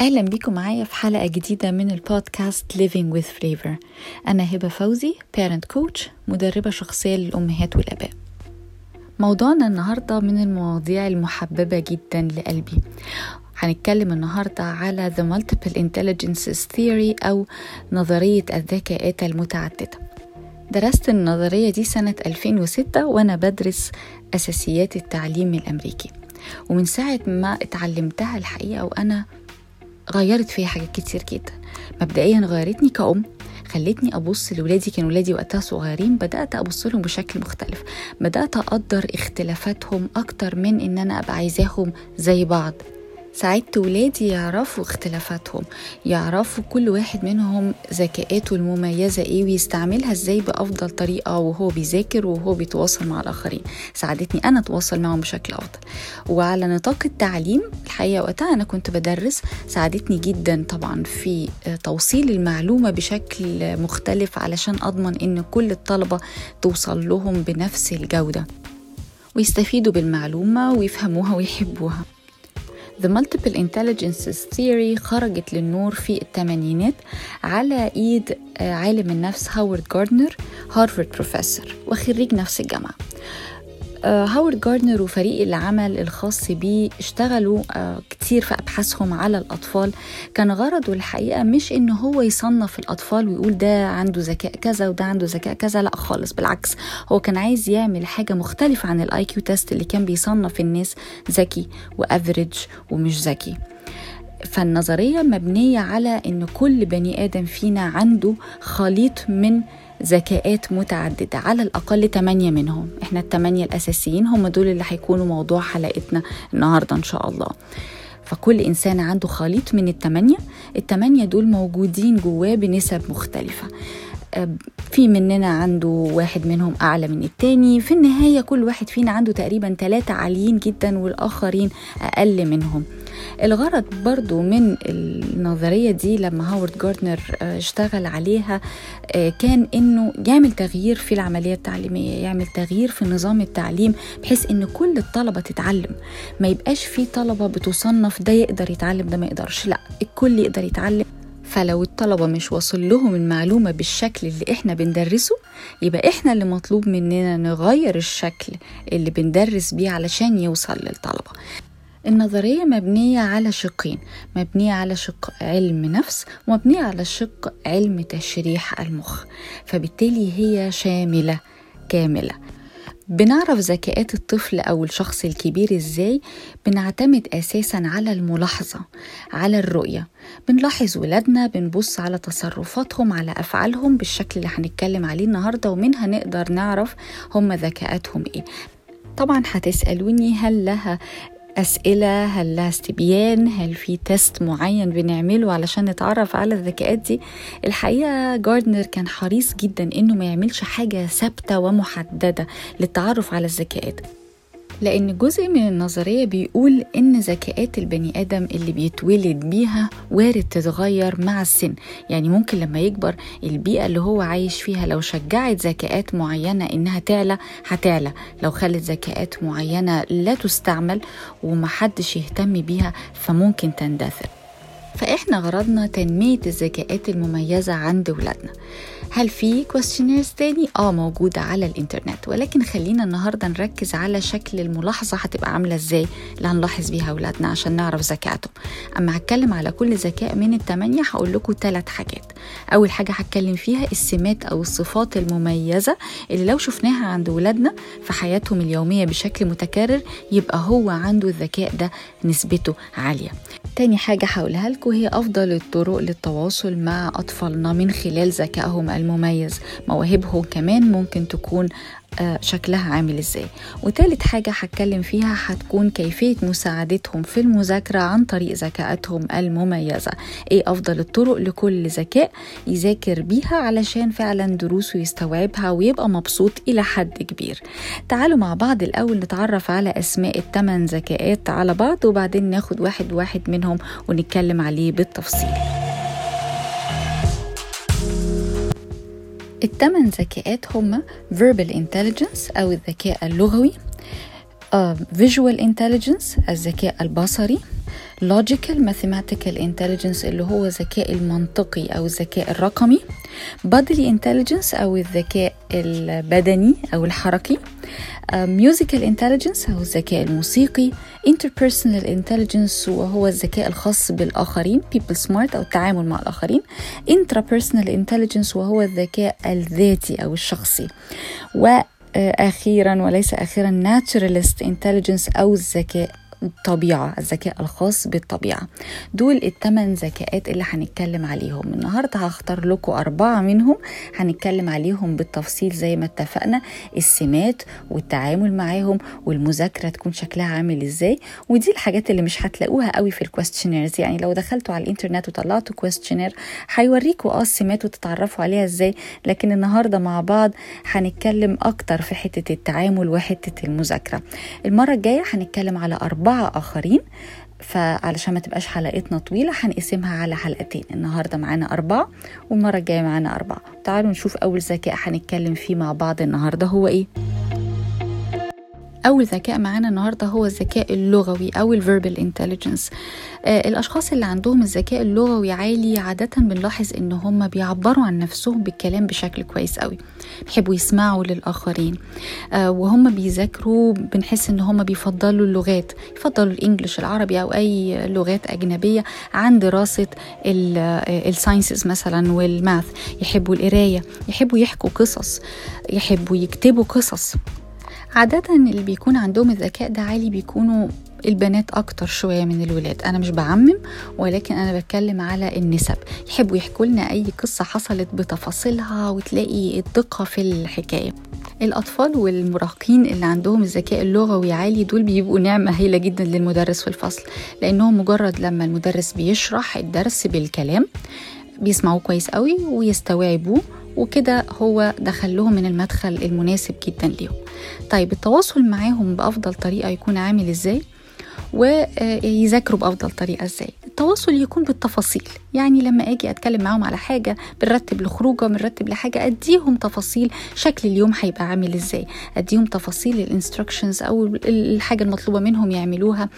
[0.00, 3.70] أهلا بيكم معايا في حلقة جديدة من البودكاست Living with Flavor.
[4.28, 8.10] أنا هبة فوزي Parent Coach مدربة شخصية للأمهات والآباء.
[9.18, 12.82] موضوعنا النهاردة من المواضيع المحببة جدا لقلبي.
[13.58, 17.46] هنتكلم النهاردة على The Multiple Intelligences Theory أو
[17.92, 19.90] نظرية الذكاءات المتعددة.
[20.70, 23.90] درست النظرية دي سنة 2006 وأنا بدرس
[24.34, 26.10] أساسيات التعليم الأمريكي.
[26.68, 29.24] ومن ساعة ما اتعلمتها الحقيقة وأنا
[30.14, 31.52] غيرت فيا حاجات كتير جدا.
[32.02, 33.22] مبدئيا غيرتني كأم
[33.68, 37.82] خلتني أبص لولادي كانوا ولادي وقتها صغيرين بدأت أبص لهم بشكل مختلف.
[38.20, 42.74] بدأت أقدر اختلافاتهم أكتر من إن أنا أبقى عايزاهم زي بعض.
[43.40, 45.62] ساعدت ولادي يعرفوا اختلافاتهم
[46.06, 53.06] يعرفوا كل واحد منهم ذكاءاته المميزة إيه ويستعملها إزاي بأفضل طريقة وهو بيذاكر وهو بيتواصل
[53.06, 53.60] مع الآخرين.
[53.94, 55.78] ساعدتني أنا أتواصل معهم بشكل أفضل.
[56.28, 61.48] وعلى نطاق التعليم الحقيقة وقتها أنا كنت بدرس ساعدتني جدا طبعا في
[61.84, 66.20] توصيل المعلومة بشكل مختلف علشان أضمن إن كل الطلبة
[66.62, 68.46] توصل لهم بنفس الجودة
[69.36, 72.04] ويستفيدوا بالمعلومة ويفهموها ويحبوها.
[73.02, 76.94] The Multiple Intelligences Theory خرجت للنور في الثمانينات
[77.44, 80.36] على إيد عالم النفس هاورد جاردنر
[80.72, 81.74] هارفارد بروفيسور.
[81.86, 82.94] وخريج نفس الجامعة.
[84.04, 87.62] هاورد جاردنر وفريق العمل الخاص بيه اشتغلوا
[88.10, 89.92] كتير في أبحاثهم على الأطفال.
[90.34, 95.26] كان غرضه الحقيقة مش إن هو يصنف الأطفال ويقول ده عنده ذكاء كذا وده عنده
[95.26, 96.76] ذكاء كذا لا خالص بالعكس.
[97.12, 100.94] هو كان عايز يعمل حاجة مختلفة عن ال IQ test اللي كان بيصنف الناس
[101.30, 101.68] ذكي
[101.98, 102.52] و average
[102.90, 103.56] ومش ذكي.
[104.44, 109.60] فالنظرية مبنية على إن كل بني آدم فينا عنده خليط من
[110.02, 112.88] ذكاءات متعددة على الأقل تمانية منهم.
[113.02, 116.22] إحنا التمانية الأساسيين هم دول اللي هيكونوا موضوع حلقتنا
[116.54, 117.48] النهاردة إن شاء الله.
[118.24, 120.36] فكل إنسان عنده خليط من التمانية
[120.76, 123.68] التمانية دول موجودين جواه بنسب مختلفة.
[124.90, 127.80] في مننا عنده واحد منهم أعلى من التاني.
[127.80, 131.70] في النهاية كل واحد فينا عنده تقريبا ثلاثة عاليين جدا والآخرين
[132.02, 132.84] أقل منهم.
[133.42, 138.60] الغرض برضو من النظرية دي لما هاورد جاردنر اشتغل عليها
[139.14, 144.98] كان إنه يعمل تغيير في العملية التعليمية يعمل تغيير في نظام التعليم بحيث إن كل
[144.98, 145.90] الطلبة تتعلم.
[146.40, 149.66] ما يبقاش في طلبة بتصنف ده يقدر يتعلم ده ما يقدرش.
[149.66, 151.04] لأ الكل يقدر يتعلم.
[151.44, 155.34] فلو الطلبة مش واصل لهم المعلومة بالشكل اللي إحنا بندرسه
[155.82, 158.52] يبقى إحنا اللي مطلوب مننا نغير الشكل
[158.92, 161.30] اللي بندرس بيه علشان يوصل للطلبة.
[162.08, 163.98] النظرية مبنية على شقين
[164.36, 169.24] مبنية على شق علم نفس ومبنية على شق علم تشريح المخ
[169.66, 171.40] فبالتالي هي شاملة
[171.88, 172.34] كاملة.
[173.08, 176.20] بنعرف ذكاءات الطفل أو الشخص الكبير إزاي؟
[176.66, 178.80] بنعتمد أساسا على الملاحظة
[179.32, 180.08] على الرؤية.
[180.48, 186.96] بنلاحظ ولادنا بنبص على تصرفاتهم على أفعالهم بالشكل اللي هنتكلم عليه النهاردة ومنها نقدر نعرف
[187.34, 188.44] هم ذكاءاتهم إيه.
[189.16, 190.98] طبعا هتسألوني هل لها
[191.58, 197.20] أسئلة هل لها استبيان هل في تيست معين بنعمله علشان نتعرف على الذكاءات دي.
[197.64, 202.46] الحقيقة جاردنر كان حريص جدا إنه ما يعملش حاجة ثابتة ومحددة
[202.80, 204.00] للتعرف على الذكاءات.
[204.80, 211.42] لأن جزء من النظرية بيقول إن ذكاءات البني آدم اللي بيتولد بيها وارد تتغير مع
[211.42, 211.74] السن.
[212.10, 217.38] يعني ممكن لما يكبر البيئة اللي هو عايش فيها لو شجعت ذكاءات معينة إنها تعلى
[217.68, 218.12] هتعلى.
[218.42, 221.00] لو خلت ذكاءات معينة لا تستعمل
[221.42, 224.26] ومحدش يهتم بيها فممكن تندثر.
[224.94, 228.52] فإحنا غرضنا تنمية الذكاءات المميزة عند ولادنا.
[229.10, 232.28] هل في كويستشنيرز تاني؟ آه موجودة على الإنترنت.
[232.28, 237.72] ولكن خلينا النهاردة نركز على شكل الملاحظة هتبقى عاملة إزاي اللي هنلاحظ بيها ولادنا عشان
[237.72, 238.52] نعرف ذكائتهم
[238.98, 242.32] أما هتكلم على كل ذكاء من التمانية هقول لكم ثلاث حاجات.
[242.72, 245.96] أول حاجة هتكلم فيها السمات أو الصفات المميزة
[246.30, 250.00] اللي لو شفناها عند ولادنا في حياتهم اليومية بشكل متكرر
[250.32, 251.90] يبقى هو عنده الذكاء ده
[252.24, 253.30] نسبته عالية.
[253.76, 259.60] تاني حاجة هقولها لكم هي أفضل الطرق للتواصل مع أطفالنا من خلال ذكائهم المميز.
[259.88, 261.68] مواهبهم كمان ممكن تكون
[262.40, 263.46] شكلها عامل إزاي.
[263.82, 270.10] وتالت حاجة هتكلم فيها هتكون كيفية مساعدتهم في المذاكرة عن طريق ذكاءاتهم المميزة.
[270.50, 272.30] إيه أفضل الطرق لكل ذكاء
[272.66, 277.60] يذاكر بيها علشان فعلا دروسه يستوعبها ويبقى مبسوط إلى حد كبير.
[278.08, 283.50] تعالوا مع بعض الأول نتعرف على أسماء الثمان ذكاءات على بعض وبعدين ناخد واحد واحد
[283.50, 283.78] منهم
[284.08, 285.87] ونتكلم عليه بالتفصيل.
[289.64, 291.02] الثمان ذكاءات هما
[291.34, 293.72] verbal intelligence أو الذكاء اللغوي
[294.74, 297.58] uh, visual intelligence الذكاء البصري
[298.24, 303.00] logical mathematical intelligence اللي هو الذكاء المنطقي أو الذكاء الرقمي
[303.66, 307.58] bodily intelligence أو الذكاء البدني أو الحركي
[308.32, 310.90] musical intelligence أو الذكاء الموسيقي.
[311.28, 316.62] Interpersonal intelligence وهو الذكاء الخاص بالآخرين people smart أو التعامل مع الآخرين.
[317.10, 320.88] Intrapersonal intelligence وهو الذكاء الذاتي أو الشخصي.
[321.54, 326.10] وأخيرا وليس أخيرا naturalist intelligence أو الذكاء
[326.42, 328.60] الطبيعة الذكاء الخاص بالطبيعة.
[329.14, 331.62] دول الثمان ذكاءات اللي هنتكلم عليهم.
[331.74, 333.76] النهاردة هختار لكم أربعة منهم
[334.16, 336.60] هنتكلم عليهم بالتفصيل زي ما اتفقنا.
[336.96, 341.18] السمات والتعامل معاهم والمذاكرة تكون شكلها عامل إزاي.
[341.48, 345.74] ودي الحاجات اللي مش هتلاقوها قوي في ال questionnaires يعني لو دخلتوا على الإنترنت وطلعتوا
[345.76, 346.34] questionnaire
[346.74, 348.94] هيوريكوا آه السمات وتتعرفوا عليها إزاي.
[349.26, 350.50] لكن النهاردة مع بعض
[350.92, 354.22] هنتكلم أكتر في حتة التعامل وحتة المذاكرة.
[354.66, 357.00] المرة الجاية هنتكلم على أربعة آخرين
[357.60, 360.82] فعلشان ما تبقاش حلقتنا طويلة هنقسمها على حلقتين.
[360.90, 362.08] النهاردة معانا أربعة
[362.50, 363.60] والمرة الجاية معانا أربعة.
[363.84, 366.66] تعالوا نشوف أول ذكاء هنتكلم فيه مع بعض النهاردة.
[366.66, 367.06] هو إيه؟
[369.06, 372.90] أول ذكاء معانا النهاردة هو الذكاء اللغوي أو ال verbal intelligence
[373.44, 379.06] آه الأشخاص اللي عندهم الذكاء اللغوي عالي عادة بنلاحظ إن هم بيعبروا عن نفسهم بالكلام
[379.06, 379.98] بشكل كويس قوي.
[380.46, 381.94] بيحبوا يسمعوا للآخرين.
[382.52, 385.92] آه وهم بيذاكروا بنحس إن هم بيفضلوا اللغات.
[386.16, 389.04] يفضلوا الإنجليش العربي أو أي لغات أجنبية
[389.34, 390.06] عن دراسة
[390.46, 392.84] الساينسز مثلا والماث.
[393.22, 395.40] يحبوا القراية يحبوا يحكوا قصص
[395.92, 397.34] يحبوا يكتبوا قصص.
[398.18, 400.88] عادة اللي بيكون عندهم الذكاء ده عالي بيكونوا
[401.26, 403.02] البنات أكتر شوية من الولاد.
[403.02, 403.78] أنا مش بعمم
[404.18, 405.96] ولكن أنا بتكلم على النسب.
[406.28, 411.14] يحبوا يحكوا لنا أي قصة حصلت بتفاصيلها وتلاقي الدقة في الحكاية.
[411.62, 417.22] الأطفال والمراهقين اللي عندهم الذكاء اللغوي عالي دول بيبقوا نعمة هائلة جدا للمدرس في الفصل.
[417.62, 420.86] لأنهم مجرد لما المدرس بيشرح الدرس بالكلام
[421.60, 423.60] بيسمعوه كويس قوي ويستوعبوه
[423.98, 427.34] وكده هو دخل لهم من المدخل المناسب جدا ليهم.
[427.90, 430.82] طيب التواصل معاهم بأفضل طريقة يكون عامل إزاي؟
[431.52, 435.28] ويذاكروا بأفضل طريقة إزاي؟ التواصل يكون بالتفاصيل.
[435.54, 441.12] يعني لما أجي أتكلم معاهم على حاجة بنرتب لخروجة بنرتب لحاجة أديهم تفاصيل شكل اليوم
[441.20, 442.06] هيبقى عامل إزاي.
[442.36, 446.28] أديهم تفاصيل الانستركشنز أو الحاجة المطلوبة منهم يعملوها.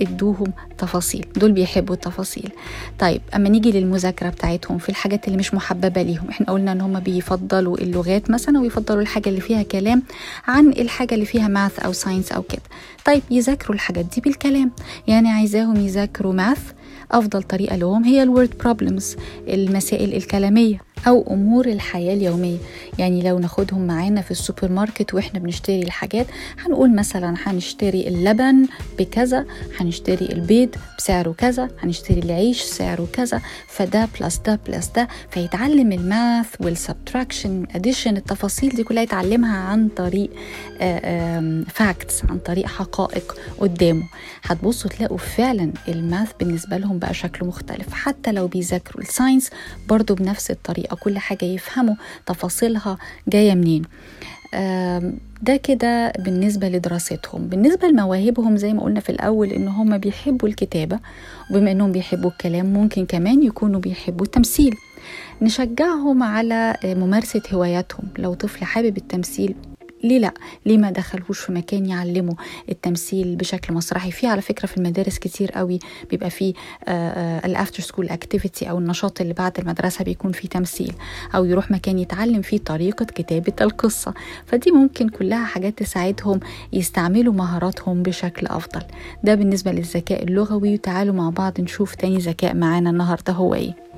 [0.00, 1.26] ادوهم تفاصيل.
[1.36, 2.50] دول بيحبوا التفاصيل.
[2.98, 7.00] طيب أما نيجي للمذاكرة بتاعتهم في الحاجات اللي مش محببة ليهم إحنا قلنا إن هم
[7.00, 10.02] بيفضلوا اللغات مثلا ويفضلوا الحاجة اللي فيها كلام
[10.46, 12.62] عن الحاجة اللي فيها math أو science أو كده.
[13.04, 14.70] طيب يذاكروا الحاجات دي بالكلام.
[15.08, 16.72] يعني عايزاهم يذاكروا math
[17.12, 19.16] أفضل طريقة لهم هي ال word problems
[19.48, 20.80] المسائل الكلامية.
[21.06, 22.56] أو أمور الحياة اليومية.
[22.98, 26.26] يعني لو ناخدهم معانا في السوبر ماركت وإحنا بنشتري الحاجات
[26.58, 28.66] هنقول مثلا هنشتري اللبن
[28.98, 29.46] بكذا
[29.80, 30.68] هنشتري البيض
[30.98, 35.08] بسعره كذا هنشتري العيش سعره كذا فده plus ده plus ده.
[35.30, 40.30] فيتعلم ال math وال subtraction addition التفاصيل دي كلها يتعلمها عن طريق
[41.68, 44.02] facts عن طريق حقائق قدامه.
[44.44, 47.92] هتبصوا تلاقوا فعلا ال math بالنسبة لهم بقى شكله مختلف.
[47.92, 49.50] حتى لو بيذاكروا ال science
[49.88, 50.89] برضو بنفس الطريقة.
[50.96, 51.94] كل حاجة يفهموا
[52.26, 52.98] تفاصيلها
[53.28, 53.82] جاية منين.
[55.42, 57.46] ده كده بالنسبة لدراستهم.
[57.46, 60.98] بالنسبة لمواهبهم زي ما قلنا في الأول إن هم بيحبوا الكتابة
[61.50, 64.74] وبما إنهم بيحبوا الكلام ممكن كمان يكونوا بيحبوا التمثيل.
[65.42, 68.04] نشجعهم على ممارسة هواياتهم.
[68.18, 69.54] لو طفل حابب التمثيل
[70.04, 70.34] ليه لا؟
[70.66, 72.36] ليه ما دخلهوش في مكان يعلمه
[72.68, 75.78] التمثيل بشكل مسرحي؟ في على فكرة في المدارس كتير قوي
[76.10, 76.54] بيبقى فيه
[77.44, 80.92] ال after school activity أو النشاط اللي بعد المدرسة بيكون فيه تمثيل
[81.34, 84.14] أو يروح مكان يتعلم فيه طريقة كتابة القصة.
[84.46, 86.40] فدي ممكن كلها حاجات تساعدهم
[86.72, 88.82] يستعملوا مهاراتهم بشكل أفضل.
[89.24, 93.89] ده بالنسبة للذكاء اللغوي وتعالوا مع بعض نشوف تاني ذكاء معانا النهارده هو إيه.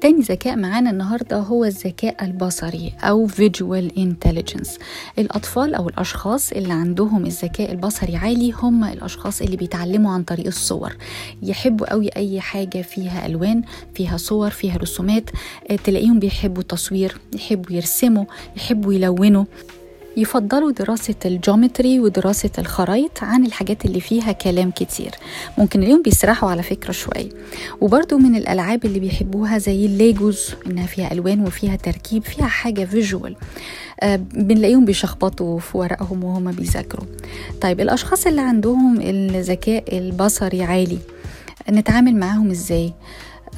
[0.00, 4.70] تاني ذكاء معانا النهاردة هو الذكاء البصري أو visual intelligence.
[5.18, 10.96] الأطفال أو الأشخاص اللي عندهم الذكاء البصري عالي هم الأشخاص اللي بيتعلموا عن طريق الصور.
[11.42, 13.62] يحبوا قوي أي حاجة فيها ألوان
[13.94, 15.30] فيها صور فيها رسومات
[15.84, 18.24] تلاقيهم بيحبوا التصوير يحبوا يرسموا
[18.56, 19.44] يحبوا يلونوا.
[20.18, 25.10] يفضلوا دراسة الجيومتري ودراسة الخرايط عن الحاجات اللي فيها كلام كتير.
[25.58, 27.28] ممكن اليوم بيسرحوا على فكرة شوية.
[27.80, 33.36] وبرضو من الألعاب اللي بيحبوها زي الليجوز إنها فيها ألوان وفيها تركيب فيها حاجة فيجوال
[34.00, 37.06] آه بنلاقيهم بيشخبطوا في ورقهم وهم بيذاكروا.
[37.60, 40.98] طيب الأشخاص اللي عندهم الذكاء البصري عالي
[41.70, 42.92] نتعامل معاهم إزاي؟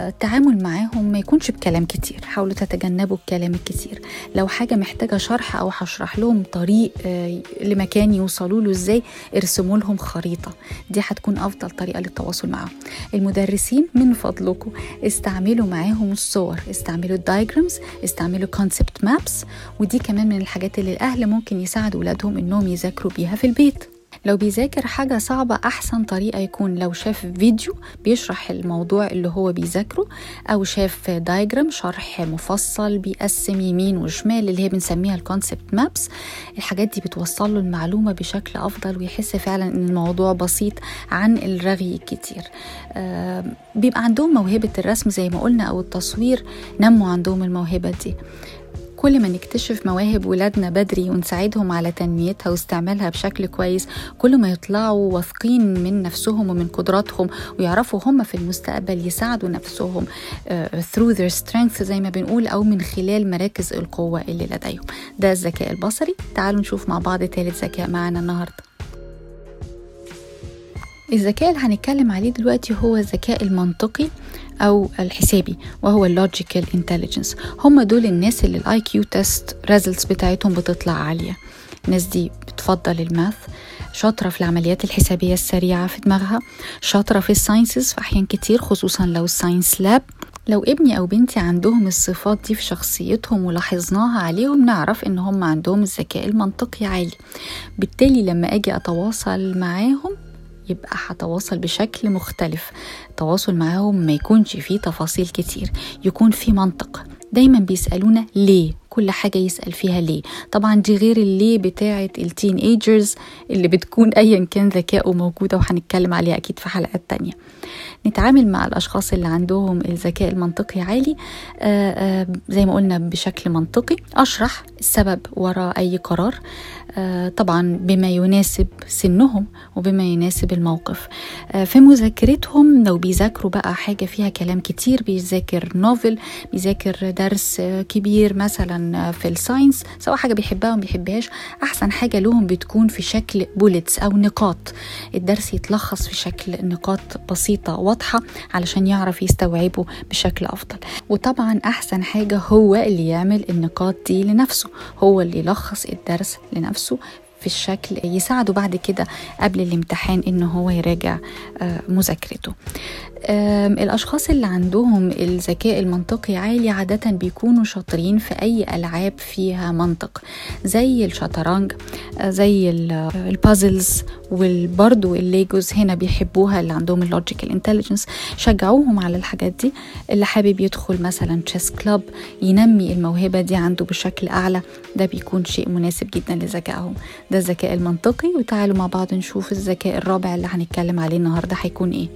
[0.09, 4.03] التعامل معاهم ما يكونش بكلام كتير حاولوا تتجنبوا الكلام الكتير.
[4.35, 9.03] لو حاجة محتاجة شرح أو هشرح لهم طريق آه، لمكان يوصلوا له إزاي
[9.37, 10.53] ارسموا لهم خريطة.
[10.91, 12.71] دي هتكون أفضل طريقة للتواصل معاهم.
[13.15, 14.71] المدرسين من فضلكم
[15.03, 19.45] استعملوا معاهم الصور استعملوا ال diagrams استعملوا concept maps
[19.81, 24.00] ودي كمان من الحاجات اللي الأهل ممكن يساعدوا ولادهم إنهم يذاكروا بيها في البيت.
[24.25, 27.75] لو بيذاكر حاجة صعبة أحسن طريقة يكون لو شاف فيديو
[28.05, 30.07] بيشرح الموضوع اللي هو بيذاكره
[30.49, 36.09] أو شاف diagram شرح مفصل بيقسم يمين وشمال اللي هي بنسميها ال concept maps
[36.59, 40.73] الحاجات دي بتوصل له المعلومة بشكل أفضل ويحس فعلا إن الموضوع بسيط
[41.11, 42.43] عن الرغي الكتير
[43.75, 46.45] بيبقى عندهم موهبة الرسم زي ما قلنا أو التصوير
[46.81, 48.15] نموا عندهم الموهبة دي.
[49.01, 53.89] كل ما نكتشف مواهب ولادنا بدري ونساعدهم على تنميتها واستعمالها بشكل كويس
[54.19, 60.51] كل ما يطلعوا واثقين من نفسهم ومن قدراتهم ويعرفوا هم في المستقبل يساعدوا نفسهم uh,
[60.95, 64.85] through their strength زي ما بنقول أو من خلال مراكز القوة اللي لديهم.
[65.19, 66.15] ده الذكاء البصري.
[66.35, 68.70] تعالوا نشوف مع بعض ثالث ذكاء معنا النهارده.
[71.13, 74.09] الذكاء اللي هنتكلم عليه دلوقتي هو الذكاء المنطقي
[74.61, 80.53] أو الحسابي وهو ال logical intelligence هم دول الناس اللي ال IQ test results بتاعتهم
[80.53, 81.37] بتطلع عالية.
[81.85, 83.35] الناس دي بتفضل ال math
[83.93, 86.39] شاطرة في العمليات الحسابية السريعة في دماغها
[86.81, 90.03] شاطرة في ال sciences في أحيان كتير خصوصا لو ال science lab
[90.49, 95.83] لو ابني أو بنتي عندهم الصفات دي في شخصيتهم ولاحظناها عليهم نعرف إن هم عندهم
[95.83, 97.17] الذكاء المنطقي عالي.
[97.79, 100.17] بالتالي لما أجي أتواصل معاهم
[100.71, 102.71] يبقى هتواصل بشكل مختلف.
[103.11, 105.71] التواصل معاهم ما يكونش فيه تفاصيل كتير
[106.05, 107.03] يكون فيه منطق.
[107.33, 110.23] دايما بيسألونا ليه؟ كل حاجة يسأل فيها ليه.
[110.53, 113.15] طبعا دي غير الليه بتاعة التين ايجرز
[113.51, 117.33] اللي بتكون أيا كان ذكائه موجودة وهنتكلم عليها أكيد في حلقات تانية.
[118.07, 121.17] نتعامل مع الأشخاص اللي عندهم الذكاء المنطقي عالي.
[121.59, 123.97] آآ آآ زي ما قلنا بشكل منطقي.
[124.15, 126.35] أشرح السبب وراء أي قرار.
[127.37, 131.09] طبعا بما يناسب سنهم وبما يناسب الموقف.
[131.65, 136.19] في مذاكرتهم لو بيذاكروا بقى حاجة فيها كلام كتير بيذاكر novel
[136.53, 141.31] بيذاكر درس كبير مثلا في ال science سواء حاجة بيحبها وما بيحبهاش
[141.63, 144.75] أحسن حاجة لهم بتكون في شكل bullets أو نقاط.
[145.15, 148.21] الدرس يتلخص في شكل نقاط بسيطة واضحة
[148.55, 150.77] علشان يعرف يستوعبه بشكل أفضل.
[151.09, 156.80] وطبعا أحسن حاجة هو اللي يعمل النقاط دي لنفسه هو اللي يلخص الدرس لنفسه.
[156.81, 156.99] isso
[157.41, 159.07] في الشكل يساعده بعد كده
[159.41, 161.19] قبل الامتحان ان هو يراجع
[161.89, 162.53] مذاكرته.
[163.83, 170.23] الأشخاص اللي عندهم الذكاء المنطقي عالي عادة بيكونوا شاطرين في أي ألعاب فيها منطق
[170.65, 171.73] زي الشطرنج
[172.25, 178.07] زي ال puzzles وبرضو ال Legos هنا بيحبوها اللي عندهم ال logical intelligence
[178.37, 179.73] شجعوهم على الحاجات دي.
[180.11, 182.03] اللي حابب يدخل مثلا chess club
[182.43, 184.61] ينمي الموهبة دي عنده بشكل أعلى
[184.97, 186.95] ده بيكون شيء مناسب جدا لذكائهم.
[187.31, 192.09] ده الذكاء المنطقي وتعالوا مع بعض نشوف الذكاء الرابع اللي هنتكلم عليه النهارده هيكون إيه.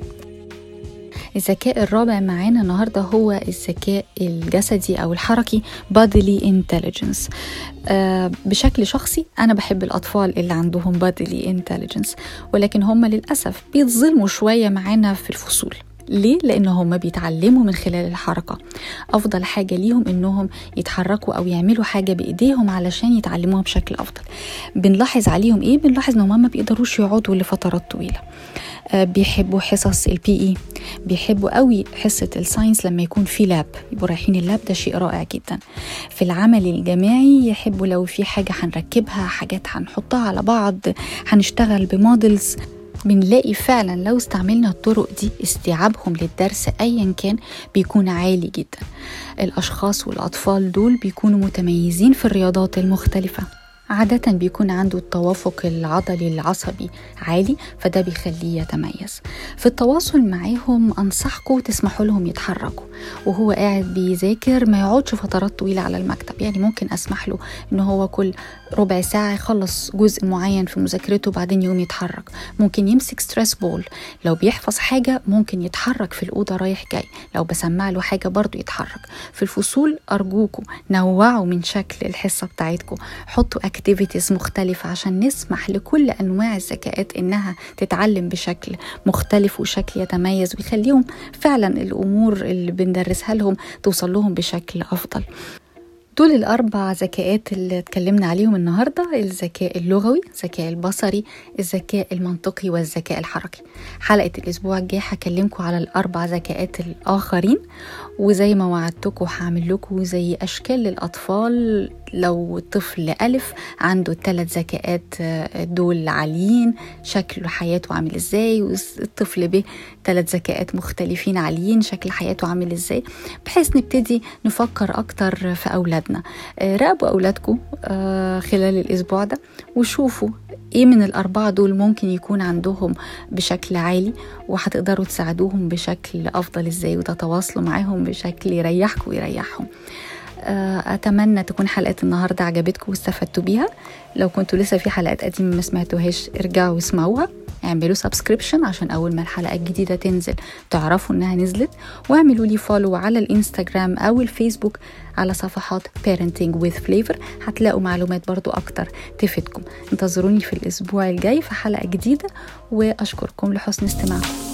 [1.36, 5.62] الذكاء الرابع معانا النهارده هو الذكاء الجسدي أو الحركي
[5.98, 7.30] bodily intelligence.
[7.88, 12.08] آه بشكل شخصي أنا بحب الأطفال اللي عندهم bodily intelligence
[12.54, 15.74] ولكن هم للأسف بيتظلموا شوية معانا في الفصول.
[16.08, 18.58] ليه؟ لأن هم بيتعلموا من خلال الحركة.
[19.10, 24.20] أفضل حاجة ليهم إنهم يتحركوا أو يعملوا حاجة بإيديهم علشان يتعلموها بشكل أفضل.
[24.76, 28.20] بنلاحظ عليهم إيه؟ بنلاحظ إنهم ما بيقدروش يقعدوا لفترات طويلة.
[28.88, 30.54] آه بيحبوا حصص البي اي
[31.06, 34.96] بيحبوا قوي حصة ال science لما يكون في lab يبقوا رايحين ال lab ده شيء
[34.98, 35.58] رائع جدا.
[36.10, 40.78] في العمل الجماعي يحبوا لو في حاجة هنركبها حاجات هنحطها على بعض
[41.28, 42.56] هنشتغل ب models.
[43.04, 47.36] بنلاقي فعلا لو استعملنا الطرق دي استيعابهم للدرس ايا كان
[47.74, 48.78] بيكون عالي جدا.
[49.40, 53.42] الأشخاص والأطفال دول بيكونوا متميزين في الرياضات المختلفة.
[53.90, 56.90] عادة بيكون عنده التوافق العضلي العصبي
[57.22, 59.20] عالي فده بيخليه يتميز.
[59.56, 62.86] في التواصل معاهم أنصحكم تسمحوا لهم يتحركوا
[63.26, 66.42] وهو قاعد بيذاكر ما يقعدش فترات طويلة على المكتب.
[66.42, 67.38] يعني ممكن أسمح له
[67.72, 68.32] إن هو كل
[68.72, 72.30] ربع ساعة يخلص جزء معين في مذاكرته وبعدين يقوم يتحرك.
[72.58, 73.84] ممكن يمسك ستريس بول
[74.24, 77.04] لو بيحفظ حاجة ممكن يتحرك في الأوضة رايح جاي.
[77.34, 79.00] لو بسمع له حاجة برضه يتحرك.
[79.32, 82.96] في الفصول أرجوكم نوعوا من شكل الحصة بتاعتكم.
[83.26, 88.76] حطوا اكتيفيتيز مختلفة عشان نسمح لكل أنواع الذكاءات إنها تتعلم بشكل
[89.06, 95.24] مختلف وشكل يتميز ويخليهم فعلا الأمور اللي بندرسها لهم توصل لهم بشكل أفضل.
[96.18, 101.24] دول الأربع ذكاءات اللي اتكلمنا عليهم النهاردة الذكاء اللغوي الذكاء البصري
[101.58, 103.62] الذكاء المنطقي والذكاء الحركي.
[104.00, 107.58] حلقة الأسبوع الجاي هكلمكم على الأربع ذكاءات الآخرين
[108.18, 115.14] وزي ما وعدتكم هعمل لكم زي أشكال للأطفال لو طفل ألف عنده الثلاث ذكاءات
[115.68, 119.62] دول عاليين شكل حياته عامل إزاي والطفل ب
[120.04, 123.04] ثلاث ذكاءات مختلفين عاليين شكل حياته عامل إزاي
[123.46, 126.22] بحيث نبتدي نفكر أكتر في أولادنا.
[126.62, 127.58] راقبوا أولادكم
[128.40, 129.38] خلال الأسبوع ده
[129.76, 130.28] وشوفوا
[130.74, 132.94] إيه من الأربعة دول ممكن يكون عندهم
[133.32, 134.12] بشكل عالي
[134.48, 139.66] وهتقدروا تساعدوهم بشكل أفضل إزاي وتتواصلوا معاهم بشكل يريحكم ويريحهم.
[140.86, 143.66] أتمنى تكون حلقة النهارده عجبتكم واستفدتوا بيها.
[144.16, 147.28] لو كنتوا لسه في حلقات قديمة ما سمعتوهاش ارجعوا واسمعوها.
[147.64, 150.34] اعملوا subscription عشان أول ما الحلقة الجديدة تنزل
[150.70, 151.70] تعرفوا إنها نزلت.
[152.08, 154.78] واعملوا لي follow على الإنستجرام أو الفيسبوك
[155.18, 157.16] على صفحات parenting with flavor.
[157.46, 159.62] هتلاقوا معلومات برضو أكتر تفيدكم.
[159.92, 162.28] انتظروني في الأسبوع الجاي في حلقة جديدة
[162.72, 164.53] وأشكركم لحسن استماعكم.